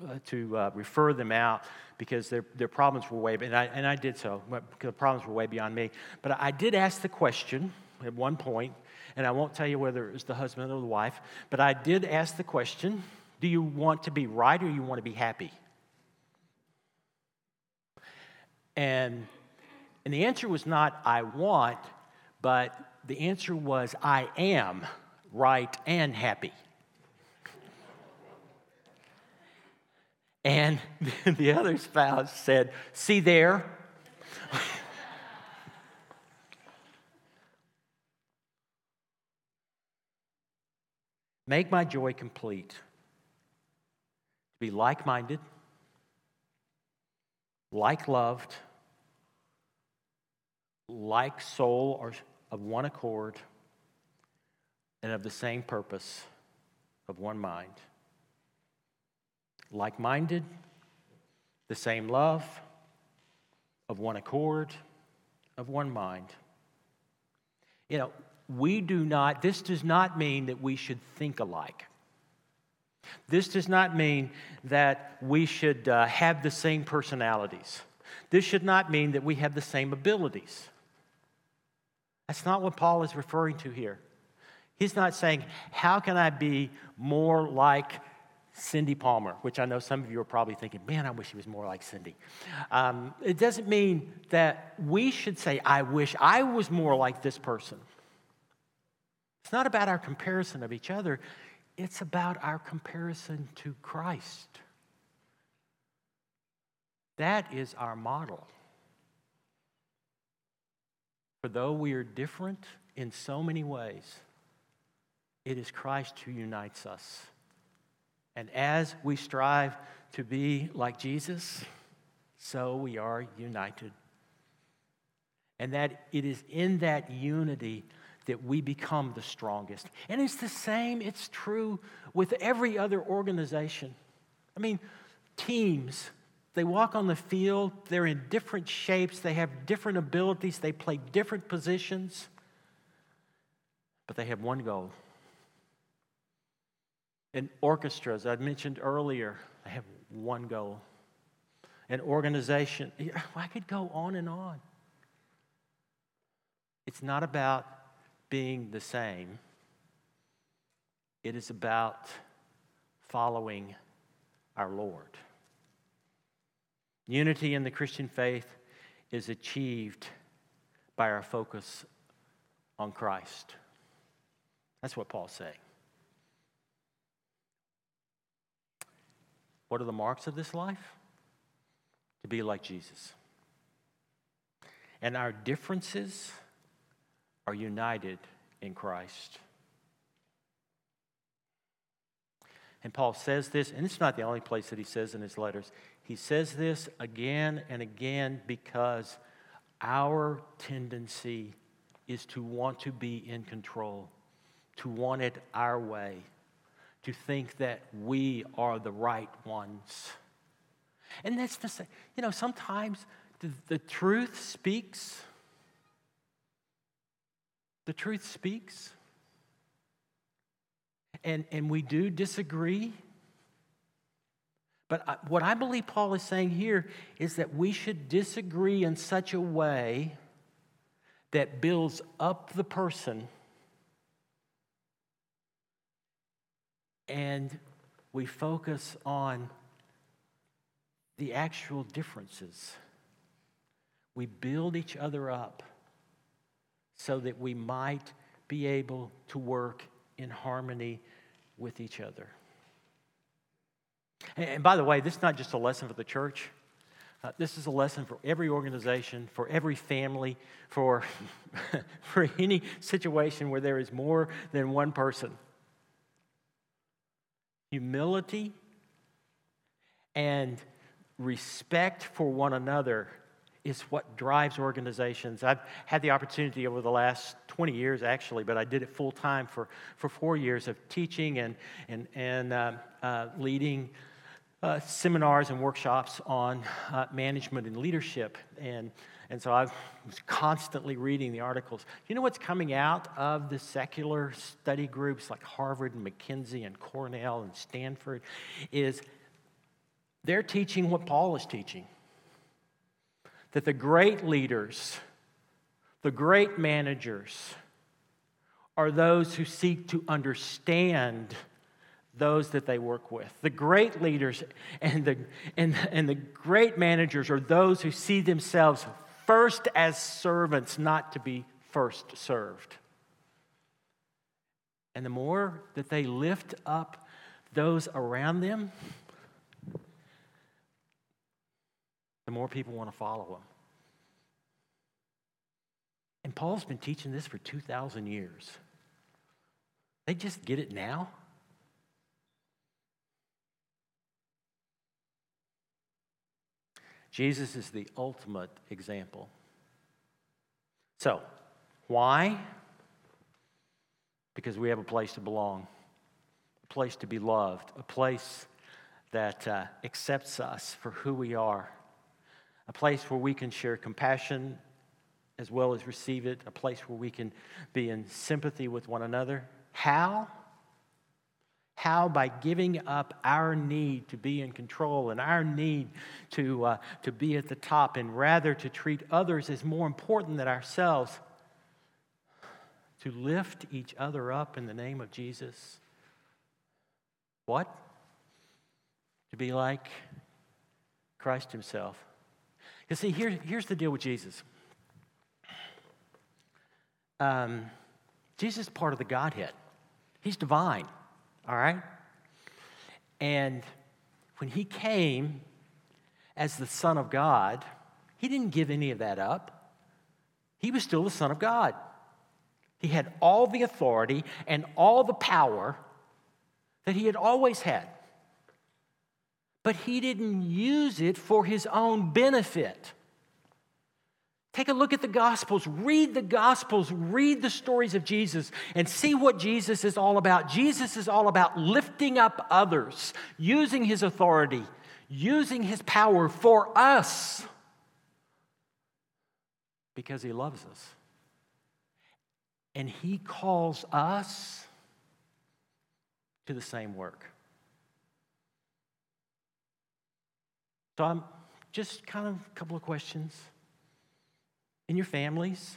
uh, 0.06 0.18
to 0.26 0.56
uh, 0.56 0.70
refer 0.74 1.12
them 1.12 1.32
out 1.32 1.64
because 1.98 2.28
their, 2.28 2.44
their 2.56 2.68
problems 2.68 3.10
were 3.10 3.18
way, 3.18 3.34
and 3.34 3.54
I, 3.54 3.64
and 3.66 3.86
I 3.86 3.96
did 3.96 4.16
so, 4.16 4.42
because 4.50 4.88
the 4.88 4.92
problems 4.92 5.26
were 5.26 5.34
way 5.34 5.46
beyond 5.46 5.74
me. 5.74 5.90
But 6.22 6.40
I 6.40 6.50
did 6.50 6.74
ask 6.74 7.02
the 7.02 7.08
question 7.08 7.72
at 8.04 8.14
one 8.14 8.36
point, 8.36 8.74
and 9.16 9.26
I 9.26 9.30
won't 9.30 9.54
tell 9.54 9.66
you 9.66 9.78
whether 9.78 10.08
it 10.08 10.12
was 10.12 10.24
the 10.24 10.34
husband 10.34 10.72
or 10.72 10.80
the 10.80 10.86
wife, 10.86 11.20
but 11.50 11.60
I 11.60 11.72
did 11.72 12.04
ask 12.04 12.36
the 12.36 12.44
question 12.44 13.02
do 13.44 13.50
you 13.50 13.60
want 13.60 14.04
to 14.04 14.10
be 14.10 14.26
right 14.26 14.62
or 14.62 14.70
you 14.70 14.80
want 14.80 14.96
to 15.00 15.02
be 15.02 15.12
happy? 15.12 15.50
And, 18.74 19.26
and 20.06 20.14
the 20.14 20.24
answer 20.24 20.48
was 20.48 20.64
not, 20.64 20.98
I 21.04 21.20
want, 21.20 21.76
but 22.40 22.74
the 23.06 23.20
answer 23.20 23.54
was, 23.54 23.94
I 24.02 24.30
am 24.38 24.86
right 25.30 25.76
and 25.86 26.16
happy. 26.16 26.54
And 30.42 30.78
the 31.26 31.52
other 31.52 31.76
spouse 31.76 32.34
said, 32.34 32.72
See 32.94 33.20
there? 33.20 33.66
Make 41.46 41.70
my 41.70 41.84
joy 41.84 42.14
complete. 42.14 42.74
Be 44.64 44.70
like 44.70 45.04
minded, 45.04 45.40
like 47.70 48.08
loved, 48.08 48.54
like 50.88 51.38
soul 51.42 51.98
or 52.00 52.14
of 52.50 52.62
one 52.62 52.86
accord, 52.86 53.36
and 55.02 55.12
of 55.12 55.22
the 55.22 55.28
same 55.28 55.60
purpose, 55.60 56.22
of 57.10 57.18
one 57.18 57.36
mind. 57.36 57.74
Like 59.70 60.00
minded, 60.00 60.44
the 61.68 61.74
same 61.74 62.08
love, 62.08 62.42
of 63.90 63.98
one 63.98 64.16
accord, 64.16 64.72
of 65.58 65.68
one 65.68 65.90
mind. 65.90 66.28
You 67.90 67.98
know, 67.98 68.12
we 68.48 68.80
do 68.80 69.04
not, 69.04 69.42
this 69.42 69.60
does 69.60 69.84
not 69.84 70.16
mean 70.16 70.46
that 70.46 70.62
we 70.62 70.76
should 70.76 71.00
think 71.16 71.38
alike. 71.38 71.84
This 73.28 73.48
does 73.48 73.68
not 73.68 73.96
mean 73.96 74.30
that 74.64 75.16
we 75.20 75.46
should 75.46 75.88
uh, 75.88 76.06
have 76.06 76.42
the 76.42 76.50
same 76.50 76.84
personalities. 76.84 77.82
This 78.30 78.44
should 78.44 78.64
not 78.64 78.90
mean 78.90 79.12
that 79.12 79.24
we 79.24 79.36
have 79.36 79.54
the 79.54 79.60
same 79.60 79.92
abilities. 79.92 80.68
That's 82.28 82.44
not 82.44 82.62
what 82.62 82.76
Paul 82.76 83.02
is 83.02 83.14
referring 83.14 83.56
to 83.58 83.70
here. 83.70 83.98
He's 84.76 84.96
not 84.96 85.14
saying, 85.14 85.44
How 85.70 86.00
can 86.00 86.16
I 86.16 86.30
be 86.30 86.70
more 86.96 87.48
like 87.48 87.92
Cindy 88.52 88.94
Palmer? 88.94 89.36
Which 89.42 89.58
I 89.58 89.64
know 89.66 89.78
some 89.78 90.02
of 90.02 90.10
you 90.10 90.20
are 90.20 90.24
probably 90.24 90.54
thinking, 90.54 90.80
Man, 90.86 91.06
I 91.06 91.10
wish 91.10 91.30
he 91.30 91.36
was 91.36 91.46
more 91.46 91.66
like 91.66 91.82
Cindy. 91.82 92.16
Um, 92.70 93.14
it 93.22 93.38
doesn't 93.38 93.68
mean 93.68 94.12
that 94.30 94.74
we 94.84 95.10
should 95.10 95.38
say, 95.38 95.60
I 95.64 95.82
wish 95.82 96.16
I 96.18 96.42
was 96.42 96.70
more 96.70 96.96
like 96.96 97.22
this 97.22 97.38
person. 97.38 97.78
It's 99.44 99.52
not 99.52 99.66
about 99.66 99.88
our 99.88 99.98
comparison 99.98 100.62
of 100.62 100.72
each 100.72 100.90
other, 100.90 101.20
it's 101.76 102.00
about 102.00 102.38
our 102.42 102.58
comparison 102.58 103.48
to 103.56 103.74
Christ. 103.82 104.48
That 107.16 107.52
is 107.52 107.74
our 107.78 107.96
model. 107.96 108.46
For 111.42 111.48
though 111.48 111.72
we 111.72 111.92
are 111.92 112.02
different 112.02 112.64
in 112.96 113.12
so 113.12 113.42
many 113.42 113.64
ways, 113.64 114.20
it 115.44 115.58
is 115.58 115.70
Christ 115.70 116.18
who 116.20 116.30
unites 116.30 116.86
us. 116.86 117.22
And 118.36 118.50
as 118.50 118.94
we 119.04 119.16
strive 119.16 119.76
to 120.12 120.24
be 120.24 120.70
like 120.74 120.98
Jesus, 120.98 121.64
so 122.38 122.76
we 122.76 122.98
are 122.98 123.26
united. 123.38 123.92
And 125.58 125.72
that 125.74 126.06
it 126.12 126.24
is 126.24 126.42
in 126.48 126.78
that 126.78 127.10
unity 127.10 127.84
that 128.26 128.44
we 128.44 128.60
become 128.60 129.12
the 129.14 129.22
strongest. 129.22 129.86
And 130.08 130.20
it's 130.20 130.36
the 130.36 130.48
same, 130.48 131.02
it's 131.02 131.28
true 131.32 131.80
with 132.12 132.32
every 132.40 132.78
other 132.78 133.02
organization. 133.02 133.94
I 134.56 134.60
mean, 134.60 134.78
teams, 135.36 136.10
they 136.54 136.64
walk 136.64 136.94
on 136.94 137.06
the 137.06 137.16
field, 137.16 137.72
they're 137.88 138.06
in 138.06 138.22
different 138.30 138.68
shapes, 138.68 139.20
they 139.20 139.34
have 139.34 139.66
different 139.66 139.98
abilities, 139.98 140.58
they 140.58 140.72
play 140.72 140.98
different 141.12 141.48
positions, 141.48 142.28
but 144.06 144.16
they 144.16 144.26
have 144.26 144.40
one 144.40 144.60
goal. 144.60 144.90
And 147.32 147.48
orchestras, 147.60 148.26
I 148.26 148.36
mentioned 148.36 148.78
earlier, 148.80 149.36
they 149.64 149.70
have 149.70 149.84
one 150.08 150.44
goal. 150.44 150.80
An 151.88 152.00
organization, 152.00 152.92
I 153.34 153.48
could 153.48 153.66
go 153.66 153.90
on 153.92 154.14
and 154.14 154.28
on. 154.28 154.60
It's 156.86 157.02
not 157.02 157.22
about 157.22 157.66
being 158.34 158.66
the 158.72 158.80
same, 158.80 159.38
it 161.22 161.36
is 161.36 161.50
about 161.50 162.08
following 163.08 163.76
our 164.56 164.68
Lord. 164.68 165.16
Unity 167.06 167.54
in 167.54 167.62
the 167.62 167.70
Christian 167.70 168.08
faith 168.08 168.48
is 169.12 169.28
achieved 169.28 170.08
by 170.96 171.12
our 171.12 171.22
focus 171.22 171.86
on 172.76 172.90
Christ. 172.90 173.54
That's 174.82 174.96
what 174.96 175.08
Paul's 175.08 175.30
saying. 175.30 175.62
What 179.68 179.80
are 179.80 179.84
the 179.84 179.92
marks 179.92 180.26
of 180.26 180.34
this 180.34 180.54
life? 180.54 180.96
To 182.22 182.28
be 182.28 182.42
like 182.42 182.64
Jesus. 182.64 183.12
And 185.00 185.16
our 185.16 185.30
differences 185.30 186.32
are 187.46 187.54
united 187.54 188.18
in 188.60 188.74
Christ. 188.74 189.38
And 192.82 192.92
Paul 192.92 193.14
says 193.14 193.48
this, 193.48 193.72
and 193.74 193.86
it's 193.86 194.00
not 194.00 194.16
the 194.16 194.22
only 194.22 194.40
place 194.40 194.68
that 194.70 194.78
he 194.78 194.84
says 194.84 195.14
in 195.14 195.22
his 195.22 195.38
letters. 195.38 195.72
He 196.02 196.16
says 196.16 196.52
this 196.52 196.88
again 197.00 197.62
and 197.70 197.80
again 197.80 198.42
because 198.46 199.16
our 199.80 200.42
tendency 200.58 201.54
is 202.06 202.26
to 202.26 202.42
want 202.42 202.80
to 202.80 202.92
be 202.92 203.24
in 203.26 203.42
control, 203.42 204.10
to 204.76 204.90
want 204.90 205.22
it 205.22 205.42
our 205.54 205.80
way, 205.80 206.18
to 207.04 207.12
think 207.12 207.56
that 207.56 207.80
we 208.02 208.44
are 208.58 208.78
the 208.78 208.92
right 208.92 209.30
ones. 209.46 210.10
And 211.22 211.38
that's 211.38 211.58
say, 211.72 211.86
you 212.16 212.22
know, 212.22 212.30
sometimes 212.30 213.06
the, 213.40 213.50
the 213.68 213.78
truth 213.78 214.38
speaks 214.38 215.22
the 217.86 217.92
truth 217.92 218.24
speaks. 218.24 218.92
And, 221.22 221.44
and 221.50 221.70
we 221.70 221.82
do 221.82 222.10
disagree. 222.10 222.92
But 224.88 225.08
I, 225.08 225.16
what 225.28 225.42
I 225.42 225.54
believe 225.54 225.86
Paul 225.86 226.14
is 226.14 226.22
saying 226.22 226.50
here 226.50 226.86
is 227.18 227.36
that 227.36 227.54
we 227.54 227.72
should 227.72 228.08
disagree 228.08 228.84
in 228.84 228.96
such 228.96 229.32
a 229.32 229.40
way 229.40 230.16
that 231.30 231.60
builds 231.60 232.00
up 232.20 232.52
the 232.52 232.64
person 232.64 233.28
and 237.08 237.58
we 238.12 238.26
focus 238.26 238.96
on 239.04 239.50
the 241.18 241.34
actual 241.34 241.82
differences. 241.84 242.72
We 244.14 244.26
build 244.26 244.76
each 244.76 244.96
other 244.96 245.30
up 245.30 245.62
so 246.96 247.18
that 247.20 247.40
we 247.40 247.54
might 247.54 248.12
be 248.48 248.66
able 248.66 249.10
to 249.28 249.38
work 249.38 249.82
in 250.18 250.30
harmony 250.30 251.00
with 251.58 251.80
each 251.80 252.00
other. 252.00 252.28
And 254.36 254.62
by 254.62 254.76
the 254.76 254.84
way, 254.84 255.00
this 255.00 255.16
is 255.16 255.22
not 255.22 255.36
just 255.36 255.52
a 255.52 255.58
lesson 255.58 255.88
for 255.88 255.94
the 255.94 256.04
church. 256.04 256.50
Uh, 257.22 257.32
this 257.38 257.56
is 257.56 257.66
a 257.66 257.70
lesson 257.70 258.04
for 258.04 258.18
every 258.22 258.48
organization, 258.48 259.28
for 259.32 259.48
every 259.48 259.74
family, 259.74 260.36
for, 260.68 261.02
for 262.02 262.28
any 262.38 262.62
situation 262.80 263.50
where 263.50 263.60
there 263.60 263.78
is 263.78 263.92
more 263.92 264.28
than 264.52 264.70
one 264.70 264.92
person. 264.92 265.30
Humility 267.70 268.52
and 270.14 270.58
respect 271.18 272.02
for 272.02 272.30
one 272.30 272.52
another 272.52 273.08
is 273.64 273.80
what 273.82 274.16
drives 274.16 274.58
organizations. 274.58 275.42
I've 275.42 275.60
had 275.86 276.02
the 276.02 276.10
opportunity 276.10 276.66
over 276.66 276.82
the 276.82 276.90
last 276.90 277.36
20 277.48 277.72
years, 277.72 278.02
actually, 278.02 278.44
but 278.44 278.58
I 278.58 278.64
did 278.64 278.82
it 278.82 278.90
full 278.90 279.10
time 279.10 279.46
for, 279.46 279.68
for 279.96 280.08
four 280.08 280.36
years 280.36 280.68
of 280.68 280.76
teaching 280.88 281.38
and, 281.38 281.54
and, 281.88 282.06
and 282.14 282.52
uh, 282.52 282.72
uh, 283.02 283.28
leading 283.38 283.88
uh, 284.62 284.80
seminars 284.80 285.48
and 285.50 285.60
workshops 285.60 286.20
on 286.26 286.62
uh, 286.92 287.06
management 287.12 287.66
and 287.66 287.76
leadership. 287.76 288.36
And, 288.60 288.90
and 289.30 289.40
so 289.40 289.50
I 289.50 289.62
was 290.06 290.20
constantly 290.26 290.96
reading 290.96 291.32
the 291.32 291.40
articles. 291.40 291.86
You 292.06 292.14
know 292.14 292.20
what's 292.20 292.38
coming 292.38 292.74
out 292.74 293.08
of 293.16 293.48
the 293.48 293.58
secular 293.58 294.32
study 294.32 294.86
groups 294.86 295.30
like 295.30 295.42
Harvard 295.42 295.94
and 295.94 296.06
McKinsey 296.06 296.66
and 296.66 296.78
Cornell 296.78 297.42
and 297.42 297.56
Stanford 297.56 298.20
is 298.72 299.00
they're 300.22 300.42
teaching 300.42 300.90
what 300.90 301.06
Paul 301.06 301.36
is 301.36 301.46
teaching 301.46 301.86
that 303.54 303.64
the 303.64 303.72
great 303.72 304.24
leaders, 304.24 304.98
the 306.02 306.10
great 306.10 306.58
managers, 306.58 307.54
are 308.76 308.90
those 308.90 309.36
who 309.36 309.44
seek 309.44 309.86
to 309.88 310.04
understand 310.08 311.34
those 312.16 312.50
that 312.50 312.66
they 312.66 312.78
work 312.78 313.12
with. 313.12 313.32
The 313.42 313.50
great 313.50 314.02
leaders 314.02 314.42
and 314.80 315.04
the, 315.04 315.16
and, 315.56 315.76
and 315.92 316.08
the 316.08 316.16
great 316.16 316.78
managers 316.78 317.30
are 317.30 317.38
those 317.38 317.80
who 317.80 317.92
see 317.92 318.20
themselves 318.20 318.84
first 319.24 319.68
as 319.76 320.02
servants, 320.02 320.76
not 320.76 321.12
to 321.12 321.20
be 321.20 321.44
first 321.70 322.16
served. 322.16 322.76
And 324.96 325.06
the 325.06 325.10
more 325.10 325.62
that 325.74 325.90
they 325.90 326.02
lift 326.02 326.54
up 326.66 327.06
those 327.52 327.88
around 327.94 328.40
them, 328.40 328.72
the 332.24 332.30
more 332.32 332.48
people 332.48 332.72
want 332.72 332.90
to 332.90 332.96
follow 332.96 333.24
him. 333.24 333.42
And 336.24 336.34
Paul's 336.34 336.64
been 336.64 336.78
teaching 336.78 337.12
this 337.12 337.26
for 337.26 337.38
2,000 337.38 338.06
years. 338.06 338.50
They 340.06 340.14
just 340.14 340.44
get 340.44 340.58
it 340.58 340.72
now? 340.72 341.08
Jesus 347.10 347.54
is 347.54 347.70
the 347.70 347.86
ultimate 347.96 348.50
example. 348.70 349.28
So, 350.98 351.20
why? 351.86 352.40
Because 354.34 354.58
we 354.58 354.68
have 354.70 354.80
a 354.80 354.84
place 354.84 355.12
to 355.12 355.20
belong, 355.20 355.66
a 356.64 356.66
place 356.72 356.96
to 356.96 357.06
be 357.06 357.20
loved, 357.20 357.70
a 357.78 357.84
place 357.84 358.46
that 359.12 359.46
uh, 359.46 359.66
accepts 359.84 360.40
us 360.40 360.74
for 360.80 360.90
who 360.90 361.14
we 361.14 361.36
are 361.36 361.70
a 362.68 362.72
place 362.72 363.02
where 363.10 363.20
we 363.20 363.34
can 363.34 363.50
share 363.50 363.76
compassion 363.76 364.58
as 365.38 365.50
well 365.50 365.74
as 365.74 365.86
receive 365.86 366.26
it, 366.26 366.40
a 366.46 366.50
place 366.50 366.80
where 366.88 366.98
we 366.98 367.10
can 367.10 367.32
be 367.72 367.90
in 367.90 368.06
sympathy 368.06 368.68
with 368.68 368.88
one 368.88 369.02
another. 369.02 369.48
How? 369.72 370.28
How? 371.74 372.08
By 372.08 372.28
giving 372.28 372.86
up 372.86 373.14
our 373.24 373.56
need 373.56 374.08
to 374.08 374.16
be 374.16 374.40
in 374.40 374.52
control 374.52 375.10
and 375.10 375.20
our 375.20 375.42
need 375.42 375.88
to, 376.30 376.64
uh, 376.64 376.76
to 377.02 377.10
be 377.10 377.36
at 377.36 377.48
the 377.48 377.56
top, 377.56 377.96
and 377.96 378.16
rather 378.16 378.54
to 378.54 378.68
treat 378.68 379.02
others 379.10 379.50
as 379.50 379.64
more 379.64 379.86
important 379.86 380.36
than 380.36 380.46
ourselves, 380.46 381.18
to 383.02 383.10
lift 383.10 383.66
each 383.72 383.94
other 383.98 384.32
up 384.32 384.56
in 384.56 384.66
the 384.66 384.72
name 384.72 385.00
of 385.00 385.10
Jesus. 385.10 385.78
What? 387.44 387.68
To 389.32 389.36
be 389.36 389.52
like 389.52 389.88
Christ 391.18 391.50
Himself. 391.50 391.98
You 392.88 392.96
see, 392.96 393.10
here, 393.10 393.30
here's 393.30 393.66
the 393.66 393.76
deal 393.76 393.90
with 393.90 394.00
Jesus. 394.00 394.42
Um, 397.20 397.66
Jesus 398.36 398.66
is 398.66 398.68
part 398.68 398.92
of 398.92 398.98
the 398.98 399.04
Godhead. 399.04 399.52
He's 400.20 400.36
divine, 400.36 400.86
all 401.48 401.56
right? 401.56 401.80
And 403.20 403.62
when 404.38 404.50
he 404.50 404.64
came 404.64 405.40
as 406.36 406.56
the 406.56 406.66
Son 406.66 406.98
of 406.98 407.10
God, 407.10 407.64
he 408.18 408.28
didn't 408.28 408.50
give 408.50 408.70
any 408.70 408.90
of 408.90 408.98
that 408.98 409.18
up. 409.18 409.72
He 410.58 410.70
was 410.70 410.82
still 410.82 411.04
the 411.04 411.10
Son 411.10 411.30
of 411.30 411.38
God. 411.38 411.74
He 412.78 412.88
had 412.88 413.12
all 413.20 413.46
the 413.46 413.62
authority 413.62 414.24
and 414.46 414.64
all 414.76 415.04
the 415.04 415.14
power 415.14 415.78
that 416.84 416.94
he 416.94 417.06
had 417.06 417.16
always 417.16 417.60
had. 417.60 417.88
But 419.64 419.74
he 419.74 420.00
didn't 420.00 420.42
use 420.42 421.00
it 421.00 421.18
for 421.18 421.44
his 421.44 421.66
own 421.66 422.12
benefit. 422.12 422.92
Take 424.52 424.68
a 424.68 424.72
look 424.72 424.92
at 424.92 425.02
the 425.02 425.08
Gospels, 425.08 425.66
read 425.66 426.14
the 426.14 426.22
Gospels, 426.22 426.92
read 426.92 427.42
the 427.42 427.50
stories 427.50 427.96
of 427.96 428.04
Jesus, 428.04 428.52
and 428.76 428.88
see 428.88 429.12
what 429.16 429.40
Jesus 429.40 429.84
is 429.84 429.98
all 429.98 430.16
about. 430.16 430.48
Jesus 430.48 430.96
is 430.96 431.08
all 431.08 431.26
about 431.26 431.58
lifting 431.58 432.18
up 432.18 432.46
others, 432.50 433.12
using 433.36 433.84
his 433.84 434.04
authority, 434.04 434.62
using 435.08 435.64
his 435.64 435.82
power 435.82 436.28
for 436.28 436.70
us 436.78 437.44
because 439.94 440.22
he 440.22 440.32
loves 440.32 440.64
us. 440.70 440.94
And 442.74 442.88
he 442.88 443.18
calls 443.18 443.84
us 443.92 444.66
to 446.46 446.54
the 446.54 446.60
same 446.60 446.94
work. 446.94 447.33
So 450.96 451.04
I'm 451.04 451.24
just 451.72 452.06
kind 452.06 452.26
of 452.26 452.34
a 452.34 452.50
couple 452.54 452.76
of 452.76 452.82
questions 452.82 453.36
in 454.88 454.96
your 454.96 455.06
families, 455.06 455.76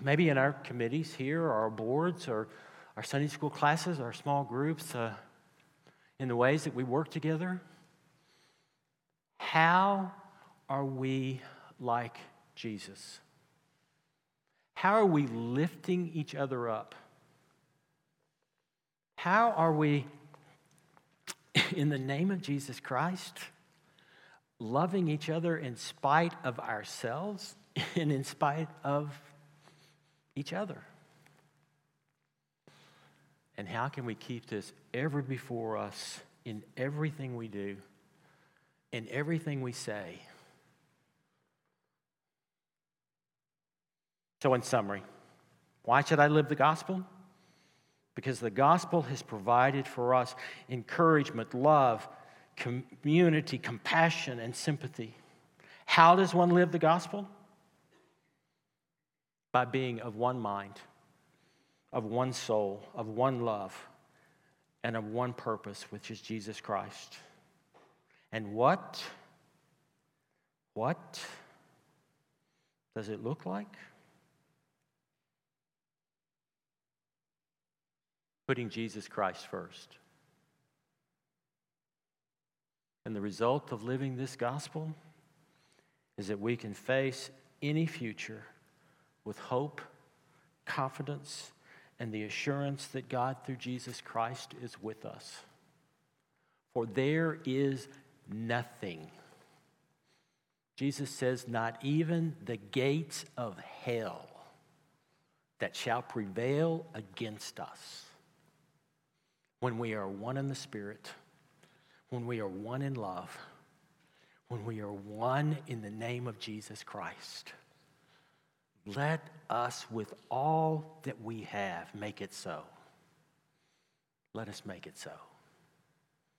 maybe 0.00 0.28
in 0.28 0.38
our 0.38 0.52
committees 0.52 1.14
here, 1.14 1.42
or 1.42 1.52
our 1.52 1.70
boards, 1.70 2.26
or 2.28 2.48
our 2.96 3.02
Sunday 3.02 3.28
school 3.28 3.50
classes, 3.50 4.00
our 4.00 4.12
small 4.12 4.42
groups, 4.42 4.94
uh, 4.94 5.14
in 6.18 6.28
the 6.28 6.36
ways 6.36 6.64
that 6.64 6.74
we 6.74 6.82
work 6.84 7.10
together. 7.10 7.60
How 9.38 10.12
are 10.68 10.84
we 10.84 11.40
like 11.78 12.16
Jesus? 12.54 13.20
How 14.74 14.94
are 14.94 15.06
we 15.06 15.26
lifting 15.26 16.10
each 16.14 16.34
other 16.34 16.68
up? 16.68 16.94
How 19.16 19.50
are 19.52 19.72
we, 19.72 20.06
in 21.76 21.88
the 21.88 21.98
name 21.98 22.30
of 22.30 22.42
Jesus 22.42 22.80
Christ, 22.80 23.38
loving 24.58 25.08
each 25.08 25.28
other 25.28 25.56
in 25.56 25.76
spite 25.76 26.32
of 26.44 26.58
ourselves 26.58 27.54
and 27.96 28.12
in 28.12 28.24
spite 28.24 28.68
of 28.84 29.18
each 30.34 30.52
other. 30.52 30.82
And 33.56 33.68
how 33.68 33.88
can 33.88 34.06
we 34.06 34.14
keep 34.14 34.46
this 34.46 34.72
ever 34.94 35.20
before 35.20 35.76
us 35.76 36.20
in 36.44 36.62
everything 36.76 37.36
we 37.36 37.48
do, 37.48 37.76
in 38.92 39.06
everything 39.10 39.60
we 39.60 39.72
say? 39.72 40.18
So, 44.42 44.54
in 44.54 44.62
summary, 44.62 45.02
why 45.84 46.02
should 46.02 46.18
I 46.18 46.26
live 46.26 46.48
the 46.48 46.56
gospel? 46.56 47.04
Because 48.14 48.40
the 48.40 48.50
gospel 48.50 49.02
has 49.02 49.22
provided 49.22 49.86
for 49.86 50.14
us 50.14 50.34
encouragement, 50.68 51.54
love, 51.54 52.06
community, 52.56 53.58
compassion, 53.58 54.38
and 54.38 54.54
sympathy. 54.54 55.14
How 55.86 56.14
does 56.16 56.34
one 56.34 56.50
live 56.50 56.72
the 56.72 56.78
gospel? 56.78 57.28
By 59.52 59.64
being 59.64 60.00
of 60.00 60.16
one 60.16 60.38
mind, 60.38 60.74
of 61.92 62.04
one 62.04 62.32
soul, 62.32 62.82
of 62.94 63.08
one 63.08 63.42
love, 63.42 63.74
and 64.84 64.96
of 64.96 65.06
one 65.06 65.32
purpose, 65.32 65.86
which 65.90 66.10
is 66.10 66.20
Jesus 66.20 66.60
Christ. 66.60 67.16
And 68.32 68.54
what? 68.54 69.02
What 70.74 71.20
does 72.94 73.08
it 73.08 73.22
look 73.22 73.46
like? 73.46 73.76
Putting 78.52 78.68
Jesus 78.68 79.08
Christ 79.08 79.46
first. 79.46 79.96
And 83.06 83.16
the 83.16 83.20
result 83.22 83.72
of 83.72 83.82
living 83.82 84.14
this 84.14 84.36
gospel 84.36 84.94
is 86.18 86.28
that 86.28 86.38
we 86.38 86.58
can 86.58 86.74
face 86.74 87.30
any 87.62 87.86
future 87.86 88.42
with 89.24 89.38
hope, 89.38 89.80
confidence, 90.66 91.52
and 91.98 92.12
the 92.12 92.24
assurance 92.24 92.88
that 92.88 93.08
God, 93.08 93.38
through 93.46 93.56
Jesus 93.56 94.02
Christ, 94.02 94.52
is 94.62 94.76
with 94.82 95.06
us. 95.06 95.34
For 96.74 96.84
there 96.84 97.38
is 97.46 97.88
nothing. 98.30 99.10
Jesus 100.76 101.08
says, 101.08 101.48
not 101.48 101.78
even 101.82 102.36
the 102.44 102.58
gates 102.58 103.24
of 103.38 103.58
hell 103.82 104.28
that 105.58 105.74
shall 105.74 106.02
prevail 106.02 106.84
against 106.92 107.58
us 107.58 108.08
when 109.62 109.78
we 109.78 109.94
are 109.94 110.08
one 110.08 110.36
in 110.36 110.48
the 110.48 110.54
Spirit 110.54 111.10
when 112.12 112.26
we 112.26 112.40
are 112.40 112.48
one 112.48 112.82
in 112.82 112.92
love, 112.92 113.34
when 114.48 114.66
we 114.66 114.80
are 114.80 114.92
one 114.92 115.56
in 115.66 115.80
the 115.80 115.90
name 115.90 116.28
of 116.28 116.38
Jesus 116.38 116.82
Christ. 116.82 117.54
Let 118.84 119.26
us, 119.48 119.86
with 119.90 120.12
all 120.30 120.98
that 121.04 121.22
we 121.22 121.44
have, 121.44 121.94
make 121.94 122.20
it 122.20 122.34
so. 122.34 122.64
Let 124.34 124.50
us 124.50 124.60
make 124.66 124.86
it 124.86 124.98
so. 124.98 125.12